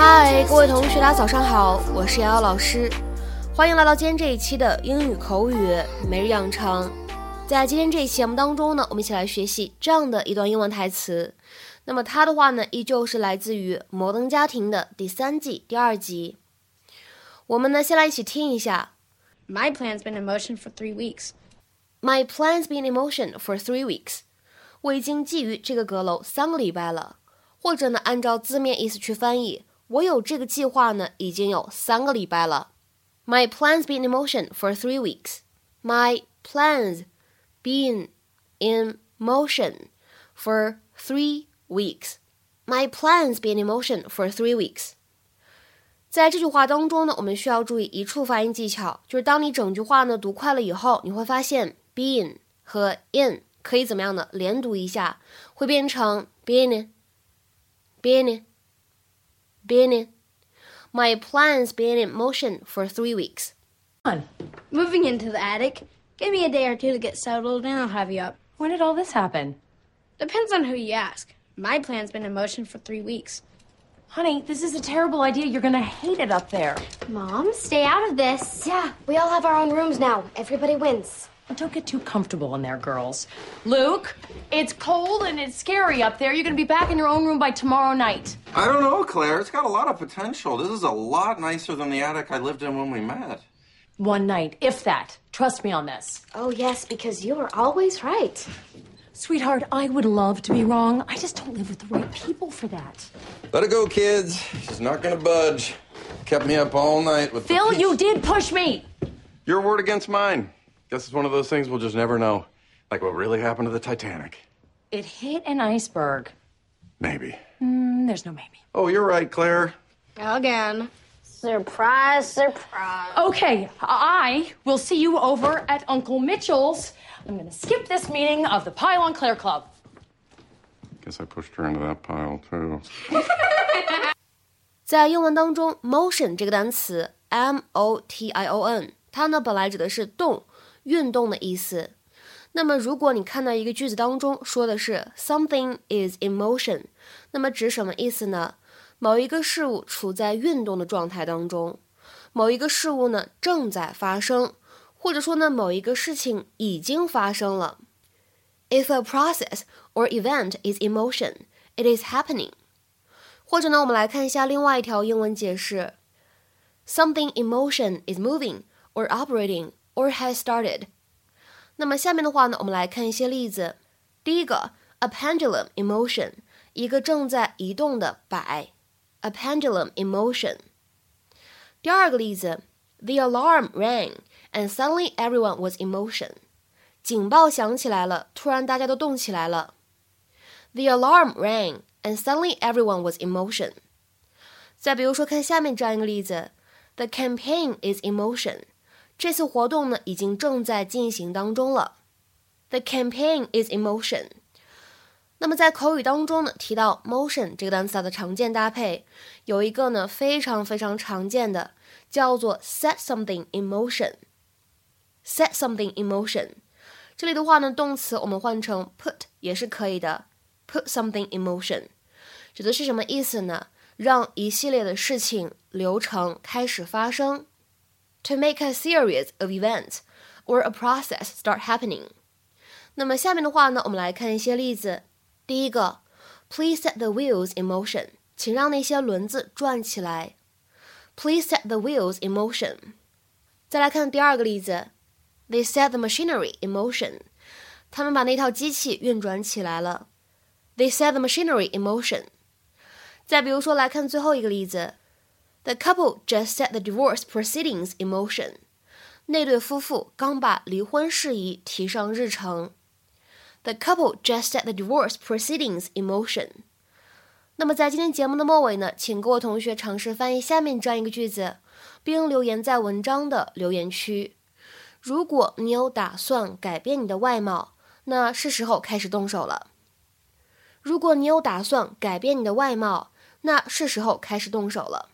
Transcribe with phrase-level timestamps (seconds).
[0.00, 2.88] 嗨，各位同学，大家早上好，我是瑶瑶老师，
[3.52, 5.76] 欢迎来到今天这一期的英语口语
[6.08, 6.88] 每日养成。
[7.48, 11.34] 在今天这一期节目当中呢，我们一起来学习这样的一段英文台词。
[11.84, 16.36] 那么它的话呢，依旧是来自于《摩登家庭》的第三季第二集。
[17.48, 18.92] 我们呢，先来一起听一下。
[19.48, 21.30] My plan's been in motion for three weeks.
[22.00, 24.20] My plan's been in motion for three weeks.
[24.82, 27.16] 我已经觊觎这个阁楼三个礼拜了。
[27.60, 29.64] 或者呢，按照字面意思去翻译。
[29.87, 32.71] 我有这个计划呢，已经有三个礼拜了。
[33.25, 35.39] My plans been in motion for three weeks.
[35.81, 37.05] My plans
[37.61, 38.09] been
[38.59, 39.87] in motion
[40.35, 42.15] for three weeks.
[42.65, 44.93] My plans been in motion for three weeks.
[46.09, 54.27] 在这句话当中呢，我们需要注意一处发音技巧，就是当你整句话呢读快了以后，你会发现 been 和 in 可以怎么样呢？
[54.31, 55.19] 连读一下，
[55.53, 58.43] 会变成 been，been。been
[60.92, 63.54] My plans been in motion for three weeks.
[64.04, 64.28] On.
[64.70, 65.82] Moving into the attic.
[66.16, 68.36] Give me a day or two to get settled and I'll have you up.
[68.56, 69.56] When did all this happen?
[70.18, 71.34] Depends on who you ask.
[71.56, 73.42] My plan's been in motion for three weeks.
[74.08, 75.46] Honey, this is a terrible idea.
[75.46, 76.76] You're gonna hate it up there.
[77.08, 78.66] Mom, stay out of this.
[78.66, 80.24] Yeah, we all have our own rooms now.
[80.36, 81.28] Everybody wins.
[81.56, 83.26] Don't get too comfortable in there, girls.
[83.64, 84.14] Luke,
[84.50, 86.32] it's cold and it's scary up there.
[86.32, 88.36] You're going to be back in your own room by tomorrow night.
[88.54, 89.40] I don't know, Claire.
[89.40, 90.58] It's got a lot of potential.
[90.58, 93.40] This is a lot nicer than the attic I lived in when we met.
[93.96, 95.16] One night, if that.
[95.32, 96.20] Trust me on this.
[96.34, 98.46] Oh, yes, because you are always right.
[99.18, 101.04] Sweetheart, I would love to be wrong.
[101.08, 103.04] I just don't live with the right people for that.
[103.52, 104.40] Let it go, kids.
[104.62, 105.74] She's not going to budge.
[106.24, 108.86] Kept me up all night with Phil, you did push me.
[109.44, 110.52] Your word against mine.
[110.88, 112.46] Guess it's one of those things we'll just never know.
[112.92, 114.38] Like what really happened to the Titanic.
[114.92, 116.30] It hit an iceberg.
[117.00, 117.36] Maybe.
[117.60, 118.62] Mm, there's no maybe.
[118.72, 119.74] Oh, you're right, Claire.
[120.16, 120.90] Again.
[121.37, 123.13] Surprise, surprise.
[123.17, 126.93] Okay, I will see you over at Uncle Mitchell's.
[127.27, 129.65] I'm going to skip this meeting of the Pylon Claire Club.
[131.03, 132.81] Guess I pushed her into that pile too.
[134.85, 138.93] 在英文当中，motion 这个单词，m o t i o n。
[139.11, 140.45] 它呢本来指的是动、
[140.83, 141.91] 运动的意思。
[142.53, 146.83] 那么如果你看到一个句子当中说的是 something is in motion，
[147.31, 148.55] 那么指什么意思呢？
[148.98, 151.78] 某一个事物处在运动的状态当中，
[152.32, 154.54] 某一个事物呢正在发生，
[154.96, 157.78] 或者说呢某一个事情已经发生了。
[158.70, 159.62] If a process
[159.94, 161.34] or event is in motion,
[161.76, 162.52] it is happening。
[163.44, 165.94] 或者呢，我们来看一下另外一条英文解释
[166.86, 168.62] ：Something in motion is moving。
[168.98, 170.88] or operating or has started。
[171.76, 173.76] 那么下面的话呢，我们来看一些例子。
[174.24, 176.32] 第一个，a pendulum in motion，
[176.72, 178.72] 一个正在移动的摆
[179.21, 180.57] ，a pendulum in motion。
[181.81, 182.61] 第二个例子，
[182.99, 184.13] the alarm rang
[184.51, 186.31] and suddenly everyone was in motion，
[187.03, 189.73] 警报响起来了，突然大家都动起来了。
[190.73, 193.73] The alarm rang and suddenly everyone was in motion。
[194.77, 196.51] 再比如说，看下面这样一个例子，
[196.95, 198.61] the campaign is in motion。
[199.17, 201.97] 这次活动呢，已经正在进行当中了。
[202.69, 204.29] The campaign is in motion。
[205.38, 209.04] 那么在口语当中呢，提到 motion 这个单词它的常见搭配，
[209.44, 211.72] 有一个呢非常非常常见的，
[212.10, 214.14] 叫做 set something in motion。
[215.24, 216.50] set something in motion。
[217.16, 220.24] 这里的话呢，动词我们换成 put 也是可以的。
[220.66, 221.84] put something in motion，
[222.52, 223.68] 指的是什么意思呢？
[223.96, 227.46] 让一系列的事情流程开始发生。
[228.22, 230.00] to make a series of events
[230.44, 232.08] or a process start happening。
[232.96, 235.04] 那么下面的话呢，我们来看一些例子。
[235.48, 236.00] 第一个
[236.50, 240.36] ，Please set the wheels in motion，请让那些轮子转起来。
[241.16, 242.76] Please set the wheels in motion。
[243.70, 244.88] 再来看第二个例子
[245.48, 247.20] ，They set the machinery in motion，
[247.90, 250.08] 他们把那套机器运转起来了。
[250.76, 252.24] They set the machinery in motion。
[253.24, 254.96] 再比如说，来看最后一个例子。
[255.64, 258.56] The couple just set the divorce proceedings in motion.
[259.24, 262.72] 那对夫妇刚把离婚事宜提上日程。
[263.64, 266.48] The couple just set the divorce proceedings in motion.
[267.56, 271.56] 那么在今天节目的末尾呢，请各位同学尝试翻译下面这样一个句子，
[272.04, 274.36] 并留言在文章的留言区。
[275.00, 277.74] 如果你有打算改变你的外貌，
[278.04, 279.68] 那是时候开始动手了。
[280.80, 283.10] 如果你有打算改变你的外貌，
[283.42, 285.08] 那是时候开始动手了。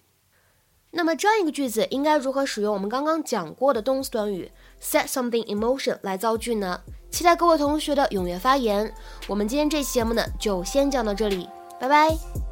[0.93, 4.53] 那么这样一个句子应该如何使用我们刚刚讲过的动词短语
[4.85, 6.81] set something in motion 来造句呢？
[7.11, 8.93] 期待各位同学的踊跃发言。
[9.27, 11.49] 我们今天这期节目呢就先讲到这里，
[11.81, 12.44] 拜拜。